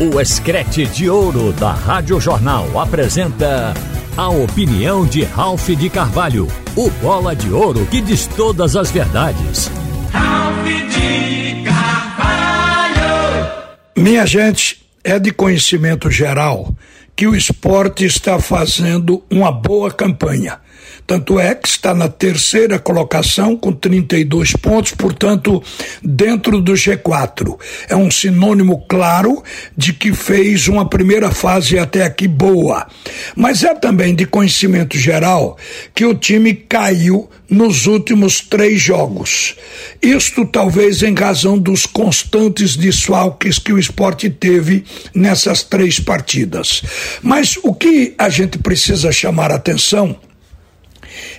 O 0.00 0.20
Escrete 0.20 0.86
de 0.86 1.10
Ouro 1.10 1.52
da 1.52 1.72
Rádio 1.72 2.20
Jornal 2.20 2.78
apresenta 2.78 3.74
a 4.16 4.28
opinião 4.28 5.04
de 5.04 5.24
Ralph 5.24 5.70
de 5.70 5.90
Carvalho, 5.90 6.46
o 6.76 6.88
bola 7.02 7.34
de 7.34 7.50
ouro 7.50 7.84
que 7.86 8.00
diz 8.00 8.28
todas 8.28 8.76
as 8.76 8.92
verdades. 8.92 9.68
Ralph 10.12 10.64
de 10.64 11.64
Carvalho! 11.64 13.00
Minha 13.96 14.24
gente, 14.24 14.86
é 15.02 15.18
de 15.18 15.32
conhecimento 15.32 16.08
geral 16.08 16.72
que 17.16 17.26
o 17.26 17.34
esporte 17.34 18.04
está 18.04 18.38
fazendo 18.38 19.24
uma 19.28 19.50
boa 19.50 19.90
campanha. 19.90 20.60
Tanto 21.06 21.40
é 21.40 21.54
que 21.54 21.68
está 21.68 21.94
na 21.94 22.08
terceira 22.08 22.78
colocação 22.78 23.56
com 23.56 23.72
32 23.72 24.52
pontos, 24.52 24.92
portanto, 24.92 25.62
dentro 26.02 26.60
do 26.60 26.72
G4. 26.72 27.58
É 27.88 27.96
um 27.96 28.10
sinônimo 28.10 28.84
claro 28.86 29.42
de 29.76 29.92
que 29.92 30.12
fez 30.12 30.68
uma 30.68 30.88
primeira 30.88 31.30
fase 31.30 31.78
até 31.78 32.04
aqui 32.04 32.28
boa. 32.28 32.86
Mas 33.34 33.64
é 33.64 33.74
também 33.74 34.14
de 34.14 34.26
conhecimento 34.26 34.98
geral 34.98 35.56
que 35.94 36.04
o 36.04 36.14
time 36.14 36.54
caiu 36.54 37.28
nos 37.48 37.86
últimos 37.86 38.40
três 38.40 38.80
jogos. 38.80 39.56
Isto 40.02 40.44
talvez 40.44 41.02
em 41.02 41.14
razão 41.14 41.58
dos 41.58 41.86
constantes 41.86 42.76
desfalques 42.76 43.58
que 43.58 43.72
o 43.72 43.78
esporte 43.78 44.28
teve 44.28 44.84
nessas 45.14 45.62
três 45.62 45.98
partidas. 45.98 46.82
Mas 47.22 47.58
o 47.62 47.72
que 47.72 48.14
a 48.18 48.28
gente 48.28 48.58
precisa 48.58 49.10
chamar 49.10 49.50
atenção 49.50 50.16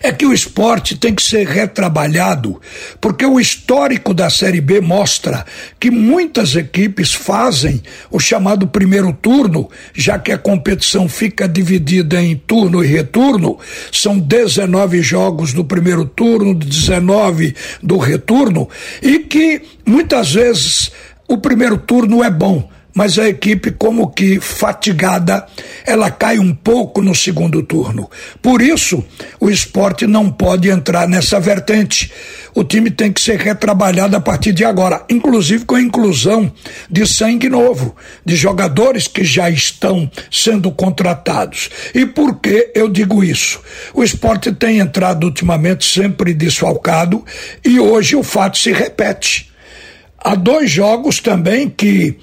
é 0.02 0.12
que 0.12 0.26
o 0.26 0.34
esporte 0.34 0.98
tem 0.98 1.14
que 1.14 1.24
ser 1.24 1.48
retrabalhado, 1.48 2.60
porque 3.02 3.26
o 3.26 3.40
histórico 3.40 4.14
da 4.14 4.30
Série 4.30 4.62
B 4.62 4.82
mostra 4.82 5.46
que 5.80 5.92
muitas 5.92 6.56
equipes 6.56 7.14
fazem 7.14 7.82
o 8.10 8.20
chamado 8.20 8.68
primeiro 8.68 9.12
turno, 9.14 9.70
já 9.94 10.18
que 10.20 10.32
a 10.32 10.38
competição 10.38 11.10
fica 11.10 11.48
dividida 11.48 12.22
em 12.22 12.36
turno 12.36 12.84
e 12.84 12.88
retorno, 12.88 13.58
são 13.92 14.20
19 14.20 15.02
jogos 15.02 15.54
do 15.54 15.66
primeiro 15.66 16.06
turno, 16.06 16.54
19 16.54 17.56
do 17.82 17.98
retorno, 17.98 18.70
e 19.02 19.20
que 19.20 19.62
muitas 19.86 20.34
vezes 20.34 20.92
o 21.28 21.38
primeiro 21.38 21.78
turno 21.78 22.24
é 22.24 22.30
bom 22.30 22.69
mas 22.94 23.20
a 23.20 23.30
equipe, 23.30 23.72
como 23.72 24.10
que 24.10 24.40
fatigada, 24.40 25.46
ela 25.86 26.10
cai 26.10 26.40
um 26.40 26.54
pouco 26.54 27.02
no 27.02 27.14
segundo 27.14 27.62
turno. 27.64 28.10
Por 28.42 28.62
isso, 28.62 29.04
o 29.40 29.50
esporte 29.50 30.08
não 30.08 30.32
pode 30.32 30.70
entrar 30.70 31.08
nessa 31.08 31.40
vertente. 31.40 32.12
O 32.54 32.64
time 32.64 32.90
tem 32.90 33.14
que 33.14 33.22
ser 33.22 33.40
retrabalhado 33.40 34.16
a 34.16 34.20
partir 34.20 34.52
de 34.52 34.66
agora, 34.66 35.06
inclusive 35.10 35.66
com 35.66 35.76
a 35.76 35.82
inclusão 35.82 36.52
de 36.90 37.06
sangue 37.06 37.48
novo, 37.48 37.96
de 38.26 38.36
jogadores 38.36 39.08
que 39.08 39.24
já 39.24 39.50
estão 39.50 40.10
sendo 40.32 40.72
contratados. 40.72 41.70
E 41.94 42.06
por 42.06 42.40
que 42.40 42.72
eu 42.74 42.90
digo 42.90 43.24
isso? 43.24 43.62
O 43.94 44.04
esporte 44.04 44.52
tem 44.52 44.80
entrado 44.80 45.26
ultimamente 45.26 45.86
sempre 45.86 46.34
desfalcado 46.34 47.24
e 47.64 47.80
hoje 47.80 48.16
o 48.16 48.24
fato 48.24 48.58
se 48.58 48.72
repete. 48.72 49.50
Há 50.18 50.36
dois 50.36 50.70
jogos 50.70 51.20
também 51.20 51.70
que 51.70 52.18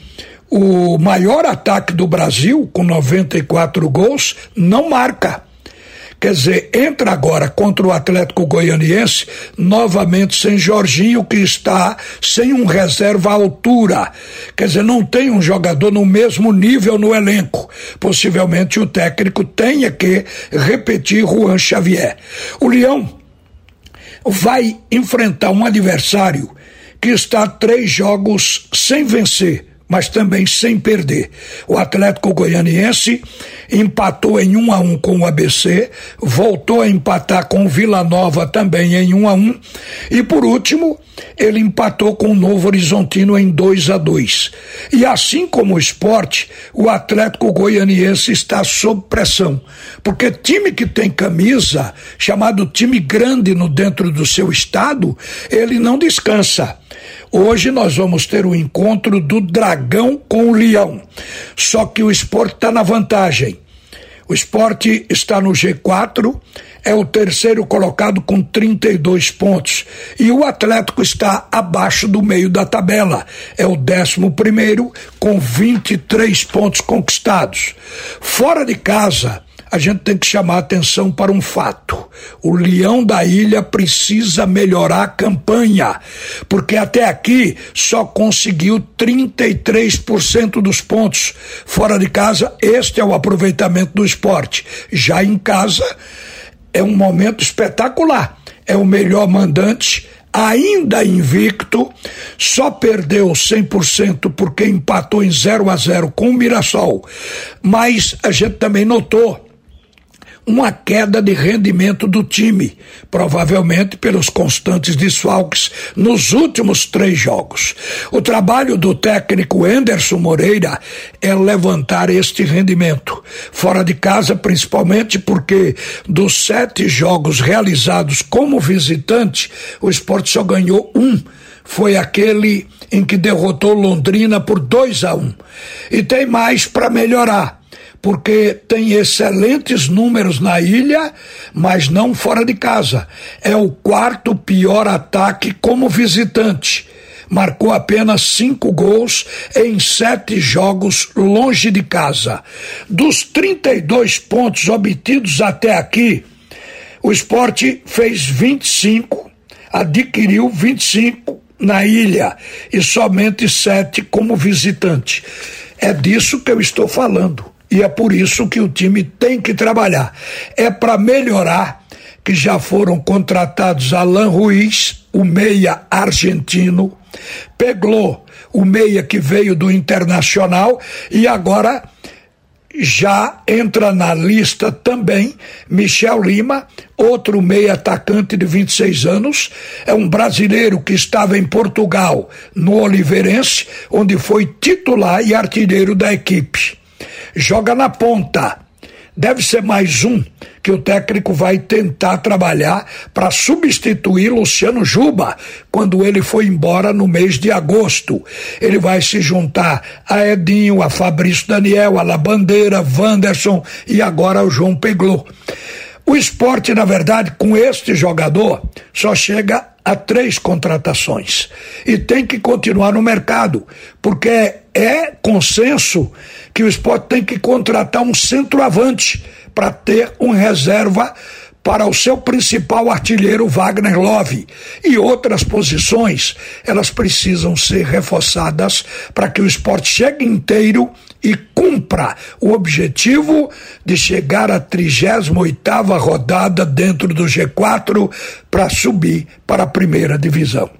o 0.50 0.98
maior 0.98 1.44
ataque 1.44 1.92
do 1.92 2.06
Brasil, 2.06 2.68
com 2.72 2.84
94 2.84 3.88
gols, 3.90 4.36
não 4.54 4.88
marca. 4.88 5.42
Quer 6.18 6.32
dizer, 6.32 6.70
entra 6.74 7.12
agora 7.12 7.48
contra 7.48 7.86
o 7.86 7.92
Atlético 7.92 8.46
Goianiense, 8.46 9.26
novamente 9.56 10.40
sem 10.40 10.56
Jorginho, 10.56 11.22
que 11.22 11.36
está 11.36 11.96
sem 12.22 12.54
um 12.54 12.64
reserva 12.64 13.30
à 13.30 13.34
altura. 13.34 14.10
Quer 14.56 14.66
dizer, 14.66 14.82
não 14.82 15.04
tem 15.04 15.30
um 15.30 15.42
jogador 15.42 15.92
no 15.92 16.06
mesmo 16.06 16.52
nível 16.52 16.98
no 16.98 17.14
elenco. 17.14 17.68
Possivelmente 18.00 18.80
o 18.80 18.86
técnico 18.86 19.44
tenha 19.44 19.90
que 19.90 20.24
repetir 20.50 21.26
Juan 21.26 21.58
Xavier. 21.58 22.16
O 22.60 22.68
Leão 22.68 23.20
vai 24.24 24.78
enfrentar 24.90 25.50
um 25.50 25.66
adversário 25.66 26.50
que 26.98 27.10
está 27.10 27.46
três 27.46 27.90
jogos 27.90 28.68
sem 28.72 29.04
vencer 29.04 29.75
mas 29.88 30.08
também 30.08 30.46
sem 30.46 30.78
perder. 30.78 31.30
O 31.66 31.78
Atlético 31.78 32.34
Goianiense 32.34 33.22
empatou 33.70 34.40
em 34.40 34.56
1 34.56 34.72
a 34.72 34.80
1 34.80 34.98
com 34.98 35.18
o 35.18 35.26
ABC, 35.26 35.90
voltou 36.18 36.80
a 36.80 36.88
empatar 36.88 37.48
com 37.48 37.64
o 37.64 37.68
Vila 37.68 38.02
Nova 38.02 38.46
também 38.46 38.94
em 38.94 39.14
1 39.14 39.28
a 39.28 39.34
1 39.34 39.60
e 40.10 40.22
por 40.22 40.44
último, 40.44 40.98
ele 41.38 41.60
empatou 41.60 42.14
com 42.14 42.28
o 42.28 42.34
Novo 42.34 42.66
Horizontino 42.66 43.38
em 43.38 43.50
2 43.50 43.90
a 43.90 43.98
2. 43.98 44.50
E 44.92 45.04
assim 45.04 45.46
como 45.46 45.74
o 45.74 45.78
esporte, 45.78 46.50
o 46.74 46.88
Atlético 46.88 47.52
Goianiense 47.52 48.32
está 48.32 48.62
sob 48.64 49.04
pressão, 49.08 49.60
porque 50.02 50.30
time 50.30 50.72
que 50.72 50.86
tem 50.86 51.10
camisa, 51.10 51.94
chamado 52.18 52.66
time 52.66 52.98
grande 52.98 53.54
no 53.54 53.68
dentro 53.68 54.10
do 54.10 54.26
seu 54.26 54.50
estado, 54.50 55.16
ele 55.50 55.78
não 55.78 55.98
descansa. 55.98 56.76
Hoje 57.30 57.70
nós 57.70 57.96
vamos 57.96 58.26
ter 58.26 58.46
o 58.46 58.54
encontro 58.54 59.20
do 59.20 59.40
dragão 59.40 60.20
com 60.28 60.50
o 60.50 60.52
leão. 60.52 61.02
Só 61.56 61.86
que 61.86 62.02
o 62.02 62.10
esporte 62.10 62.54
está 62.54 62.70
na 62.70 62.82
vantagem. 62.82 63.58
O 64.28 64.34
esporte 64.34 65.06
está 65.08 65.40
no 65.40 65.50
G4, 65.50 66.40
é 66.84 66.92
o 66.92 67.04
terceiro 67.04 67.64
colocado 67.64 68.20
com 68.20 68.42
32 68.42 69.30
pontos. 69.30 69.84
E 70.18 70.32
o 70.32 70.44
Atlético 70.44 71.00
está 71.00 71.46
abaixo 71.50 72.08
do 72.08 72.22
meio 72.22 72.50
da 72.50 72.66
tabela. 72.66 73.24
É 73.56 73.64
o 73.66 73.76
décimo 73.76 74.32
primeiro 74.32 74.92
com 75.20 75.38
23 75.38 76.42
pontos 76.44 76.80
conquistados. 76.80 77.76
Fora 78.20 78.64
de 78.64 78.74
casa, 78.74 79.44
a 79.70 79.78
gente 79.78 80.00
tem 80.00 80.16
que 80.16 80.26
chamar 80.26 80.58
atenção 80.58 81.10
para 81.10 81.32
um 81.32 81.40
fato. 81.40 82.08
O 82.42 82.54
Leão 82.54 83.04
da 83.04 83.24
Ilha 83.24 83.62
precisa 83.62 84.46
melhorar 84.46 85.02
a 85.02 85.08
campanha, 85.08 86.00
porque 86.48 86.76
até 86.76 87.04
aqui 87.04 87.56
só 87.74 88.04
conseguiu 88.04 88.80
33% 88.96 90.62
dos 90.62 90.80
pontos. 90.80 91.34
Fora 91.64 91.98
de 91.98 92.08
casa, 92.08 92.54
este 92.62 93.00
é 93.00 93.04
o 93.04 93.14
aproveitamento 93.14 93.92
do 93.94 94.04
esporte. 94.04 94.64
Já 94.92 95.22
em 95.22 95.36
casa, 95.36 95.84
é 96.72 96.82
um 96.82 96.96
momento 96.96 97.42
espetacular. 97.42 98.38
É 98.64 98.76
o 98.76 98.84
melhor 98.84 99.28
mandante 99.28 100.08
ainda 100.32 101.02
invicto, 101.02 101.90
só 102.36 102.70
perdeu 102.70 103.28
100% 103.28 104.32
porque 104.36 104.66
empatou 104.66 105.24
em 105.24 105.30
0 105.30 105.70
a 105.70 105.76
0 105.76 106.12
com 106.14 106.28
o 106.28 106.34
Mirassol. 106.34 107.02
Mas 107.62 108.16
a 108.22 108.30
gente 108.30 108.56
também 108.56 108.84
notou 108.84 109.45
uma 110.46 110.70
queda 110.70 111.20
de 111.20 111.32
rendimento 111.32 112.06
do 112.06 112.22
time, 112.22 112.78
provavelmente 113.10 113.96
pelos 113.96 114.28
constantes 114.28 114.94
desfalques 114.94 115.72
nos 115.96 116.32
últimos 116.32 116.86
três 116.86 117.18
jogos. 117.18 117.74
O 118.12 118.22
trabalho 118.22 118.78
do 118.78 118.94
técnico 118.94 119.64
Anderson 119.64 120.18
Moreira 120.18 120.78
é 121.20 121.34
levantar 121.34 122.10
este 122.10 122.44
rendimento, 122.44 123.24
fora 123.50 123.82
de 123.82 123.94
casa, 123.94 124.36
principalmente 124.36 125.18
porque 125.18 125.74
dos 126.08 126.46
sete 126.46 126.88
jogos 126.88 127.40
realizados 127.40 128.22
como 128.22 128.60
visitante, 128.60 129.50
o 129.80 129.90
esporte 129.90 130.30
só 130.30 130.44
ganhou 130.44 130.92
um 130.94 131.20
foi 131.66 131.96
aquele 131.96 132.68
em 132.92 133.04
que 133.04 133.16
derrotou 133.16 133.74
Londrina 133.74 134.40
por 134.40 134.60
2 134.60 135.02
a 135.02 135.16
1. 135.16 135.18
Um. 135.18 135.34
E 135.90 136.02
tem 136.04 136.24
mais 136.24 136.64
para 136.64 136.88
melhorar 136.88 137.60
porque 138.00 138.56
tem 138.68 138.92
excelentes 138.92 139.88
números 139.88 140.40
na 140.40 140.60
ilha, 140.60 141.12
mas 141.52 141.88
não 141.88 142.14
fora 142.14 142.44
de 142.44 142.54
casa. 142.54 143.06
É 143.42 143.54
o 143.56 143.70
quarto 143.70 144.34
pior 144.34 144.86
ataque 144.86 145.54
como 145.60 145.88
visitante. 145.88 146.88
Marcou 147.28 147.72
apenas 147.72 148.22
cinco 148.22 148.70
gols 148.70 149.26
em 149.56 149.80
sete 149.80 150.40
jogos 150.40 151.08
longe 151.16 151.70
de 151.70 151.82
casa. 151.82 152.42
Dos 152.88 153.24
32 153.24 154.18
pontos 154.18 154.68
obtidos 154.68 155.40
até 155.40 155.76
aqui, 155.76 156.24
o 157.02 157.10
esporte 157.10 157.82
fez 157.84 158.24
25, 158.26 159.30
adquiriu 159.72 160.48
25 160.48 161.40
na 161.58 161.84
ilha 161.84 162.36
e 162.72 162.82
somente 162.82 163.48
sete 163.48 164.02
como 164.02 164.36
visitante. 164.36 165.24
É 165.78 165.92
disso 165.92 166.40
que 166.40 166.50
eu 166.50 166.60
estou 166.60 166.86
falando. 166.88 167.55
E 167.70 167.82
é 167.82 167.88
por 167.88 168.12
isso 168.12 168.48
que 168.48 168.60
o 168.60 168.68
time 168.68 169.02
tem 169.02 169.40
que 169.40 169.54
trabalhar. 169.54 170.12
É 170.56 170.70
para 170.70 170.96
melhorar 170.96 171.84
que 172.24 172.34
já 172.34 172.58
foram 172.58 172.98
contratados 172.98 173.92
Alan 173.92 174.28
Ruiz, 174.28 175.06
o 175.12 175.24
meia 175.24 175.82
argentino, 175.90 176.96
Peglou, 177.56 178.26
o 178.52 178.64
meia 178.64 179.02
que 179.02 179.18
veio 179.18 179.54
do 179.54 179.70
Internacional, 179.70 180.80
e 181.10 181.26
agora 181.28 181.84
já 182.78 183.42
entra 183.46 183.92
na 183.92 184.12
lista 184.12 184.70
também 184.70 185.34
Michel 185.70 186.20
Lima, 186.20 186.66
outro 186.96 187.40
meio 187.40 187.72
atacante 187.72 188.36
de 188.36 188.44
26 188.44 189.06
anos, 189.06 189.50
é 189.86 189.94
um 189.94 190.08
brasileiro 190.08 190.80
que 190.80 190.92
estava 190.92 191.38
em 191.38 191.44
Portugal, 191.44 192.28
no 192.54 192.74
Oliveirense, 192.74 193.66
onde 193.90 194.18
foi 194.18 194.46
titular 194.60 195.26
e 195.26 195.34
artilheiro 195.34 195.94
da 195.94 196.12
equipe. 196.12 196.76
Joga 197.38 197.74
na 197.74 197.90
ponta 197.90 198.60
deve 199.14 199.42
ser 199.42 199.62
mais 199.62 200.04
um 200.04 200.24
que 200.62 200.70
o 200.70 200.78
técnico 200.78 201.34
vai 201.34 201.58
tentar 201.58 202.16
trabalhar 202.16 202.86
para 203.12 203.30
substituir 203.30 204.30
Luciano 204.30 204.86
Juba 204.86 205.36
quando 205.70 206.02
ele 206.02 206.22
foi 206.22 206.46
embora 206.46 206.94
no 206.94 207.06
mês 207.06 207.38
de 207.38 207.52
agosto. 207.52 208.24
Ele 208.58 208.78
vai 208.78 209.02
se 209.02 209.20
juntar 209.20 209.82
a 210.08 210.26
Edinho, 210.26 210.82
a 210.82 210.88
Fabrício 210.88 211.46
Daniel, 211.46 211.98
a 211.98 212.02
Labandeira, 212.02 212.82
Wanderson 212.98 213.62
e 213.86 214.00
agora 214.00 214.42
o 214.42 214.50
João 214.50 214.74
Peglô. 214.74 215.26
O 216.06 216.16
esporte, 216.16 216.72
na 216.72 216.86
verdade, 216.86 217.32
com 217.36 217.54
este 217.54 217.94
jogador, 217.94 218.62
só 218.94 219.14
chega 219.14 219.75
a 219.86 219.94
três 219.94 220.36
contratações. 220.36 221.48
E 221.86 221.96
tem 221.96 222.26
que 222.26 222.40
continuar 222.40 222.90
no 222.90 223.00
mercado, 223.00 223.64
porque 224.02 224.56
é 224.74 225.12
consenso 225.22 226.10
que 226.52 226.64
o 226.64 226.68
esporte 226.68 227.06
tem 227.06 227.24
que 227.24 227.38
contratar 227.38 228.02
um 228.02 228.12
centroavante 228.12 229.24
para 229.54 229.70
ter 229.70 230.12
um 230.18 230.32
reserva 230.32 231.14
para 231.66 231.84
o 231.84 231.92
seu 231.92 232.16
principal 232.16 232.88
artilheiro 232.88 233.48
Wagner 233.48 233.98
Love 233.98 234.46
e 234.84 234.96
outras 234.96 235.42
posições, 235.42 236.36
elas 236.64 236.90
precisam 236.90 237.56
ser 237.56 237.84
reforçadas 237.84 238.84
para 239.12 239.28
que 239.28 239.40
o 239.42 239.46
esporte 239.46 239.88
chegue 239.88 240.24
inteiro 240.24 240.88
e 241.20 241.34
cumpra 241.34 242.14
o 242.40 242.52
objetivo 242.52 243.50
de 243.84 243.96
chegar 243.96 244.48
à 244.48 244.60
38ª 244.60 245.98
rodada 245.98 246.64
dentro 246.64 247.08
do 247.08 247.24
G4 247.24 248.12
para 248.48 248.70
subir 248.70 249.26
para 249.44 249.64
a 249.64 249.66
primeira 249.66 250.16
divisão. 250.16 250.70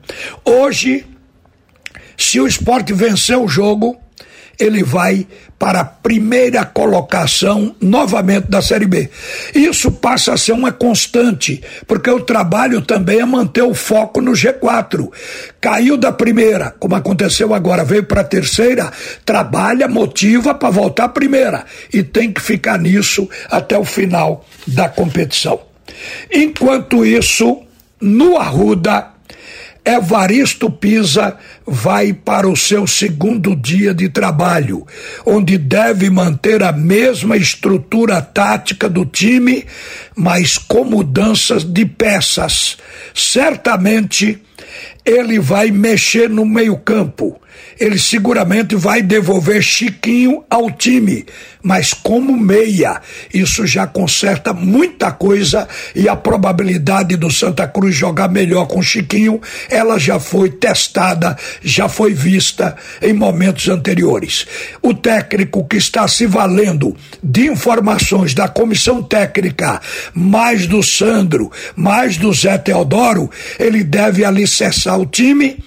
Hoje, 0.44 1.04
se 2.16 2.38
o 2.38 2.46
esporte 2.46 2.92
vencer 2.92 3.36
o 3.36 3.48
jogo, 3.48 3.98
ele 4.58 4.82
vai 4.82 5.26
para 5.58 5.80
a 5.80 5.84
primeira 5.84 6.64
colocação 6.64 7.74
novamente 7.80 8.50
da 8.50 8.60
Série 8.60 8.86
B. 8.86 9.08
Isso 9.54 9.90
passa 9.90 10.34
a 10.34 10.38
ser 10.38 10.52
uma 10.52 10.72
constante, 10.72 11.62
porque 11.86 12.10
o 12.10 12.20
trabalho 12.20 12.82
também 12.82 13.20
é 13.20 13.24
manter 13.24 13.62
o 13.62 13.74
foco 13.74 14.20
no 14.20 14.32
G4. 14.32 15.10
Caiu 15.60 15.96
da 15.96 16.12
primeira, 16.12 16.74
como 16.78 16.94
aconteceu 16.94 17.54
agora, 17.54 17.84
veio 17.84 18.04
para 18.04 18.20
a 18.20 18.24
terceira, 18.24 18.92
trabalha, 19.24 19.88
motiva 19.88 20.54
para 20.54 20.70
voltar 20.70 21.04
à 21.04 21.08
primeira 21.08 21.64
e 21.92 22.02
tem 22.02 22.32
que 22.32 22.40
ficar 22.40 22.78
nisso 22.78 23.28
até 23.50 23.78
o 23.78 23.84
final 23.84 24.44
da 24.66 24.88
competição. 24.88 25.60
Enquanto 26.32 27.04
isso, 27.04 27.62
no 28.00 28.36
Arruda, 28.36 29.15
Evaristo 29.86 30.68
Pisa 30.68 31.36
vai 31.64 32.12
para 32.12 32.48
o 32.48 32.56
seu 32.56 32.88
segundo 32.88 33.54
dia 33.54 33.94
de 33.94 34.08
trabalho, 34.08 34.84
onde 35.24 35.56
deve 35.56 36.10
manter 36.10 36.60
a 36.64 36.72
mesma 36.72 37.36
estrutura 37.36 38.20
tática 38.20 38.88
do 38.88 39.06
time, 39.06 39.64
mas 40.16 40.58
com 40.58 40.82
mudanças 40.82 41.62
de 41.62 41.86
peças. 41.86 42.76
Certamente 43.14 44.42
ele 45.04 45.38
vai 45.38 45.70
mexer 45.70 46.28
no 46.28 46.44
meio-campo. 46.44 47.40
Ele 47.78 47.98
seguramente 47.98 48.74
vai 48.74 49.02
devolver 49.02 49.62
Chiquinho 49.62 50.44
ao 50.48 50.70
time, 50.70 51.26
mas 51.62 51.92
como 51.92 52.36
meia, 52.36 53.00
isso 53.32 53.66
já 53.66 53.86
conserta 53.86 54.52
muita 54.52 55.12
coisa 55.12 55.68
e 55.94 56.08
a 56.08 56.16
probabilidade 56.16 57.16
do 57.16 57.30
Santa 57.30 57.66
Cruz 57.66 57.94
jogar 57.94 58.28
melhor 58.28 58.66
com 58.66 58.80
Chiquinho, 58.80 59.40
ela 59.68 59.98
já 59.98 60.18
foi 60.18 60.50
testada, 60.50 61.36
já 61.62 61.88
foi 61.88 62.14
vista 62.14 62.76
em 63.02 63.12
momentos 63.12 63.68
anteriores. 63.68 64.46
O 64.80 64.94
técnico 64.94 65.66
que 65.66 65.76
está 65.76 66.06
se 66.08 66.26
valendo 66.26 66.96
de 67.22 67.46
informações 67.46 68.32
da 68.32 68.48
comissão 68.48 69.02
técnica, 69.02 69.80
mais 70.14 70.66
do 70.66 70.82
Sandro, 70.82 71.50
mais 71.74 72.16
do 72.16 72.32
Zé 72.32 72.56
Teodoro, 72.58 73.30
ele 73.58 73.82
deve 73.82 74.24
alicerçar 74.24 74.98
o 74.98 75.06
time 75.06 75.58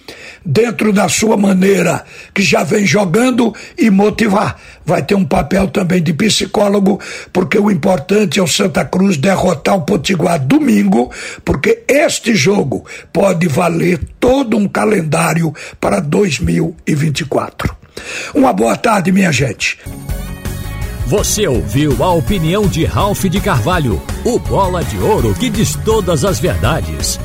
dentro 0.45 0.91
da 0.91 1.07
sua 1.07 1.37
maneira 1.37 2.03
que 2.33 2.41
já 2.41 2.63
vem 2.63 2.85
jogando 2.85 3.53
e 3.77 3.89
motivar. 3.89 4.59
Vai 4.85 5.03
ter 5.03 5.15
um 5.15 5.25
papel 5.25 5.67
também 5.67 6.01
de 6.01 6.13
psicólogo, 6.13 6.99
porque 7.31 7.57
o 7.57 7.69
importante 7.69 8.39
é 8.39 8.43
o 8.43 8.47
Santa 8.47 8.83
Cruz 8.85 9.17
derrotar 9.17 9.75
o 9.75 9.81
Potiguar 9.81 10.39
domingo, 10.39 11.11
porque 11.45 11.83
este 11.87 12.35
jogo 12.35 12.85
pode 13.13 13.47
valer 13.47 13.99
todo 14.19 14.57
um 14.57 14.67
calendário 14.67 15.53
para 15.79 15.99
2024. 15.99 17.75
Uma 18.33 18.53
boa 18.53 18.75
tarde, 18.75 19.11
minha 19.11 19.31
gente. 19.31 19.77
Você 21.09 21.47
ouviu 21.47 22.03
a 22.03 22.11
opinião 22.11 22.67
de 22.67 22.85
Ralph 22.85 23.25
de 23.25 23.41
Carvalho, 23.41 23.99
o 24.23 24.37
bola 24.37 24.83
de 24.83 24.95
ouro 24.99 25.33
que 25.33 25.49
diz 25.49 25.75
todas 25.83 26.23
as 26.23 26.39
verdades. 26.39 27.19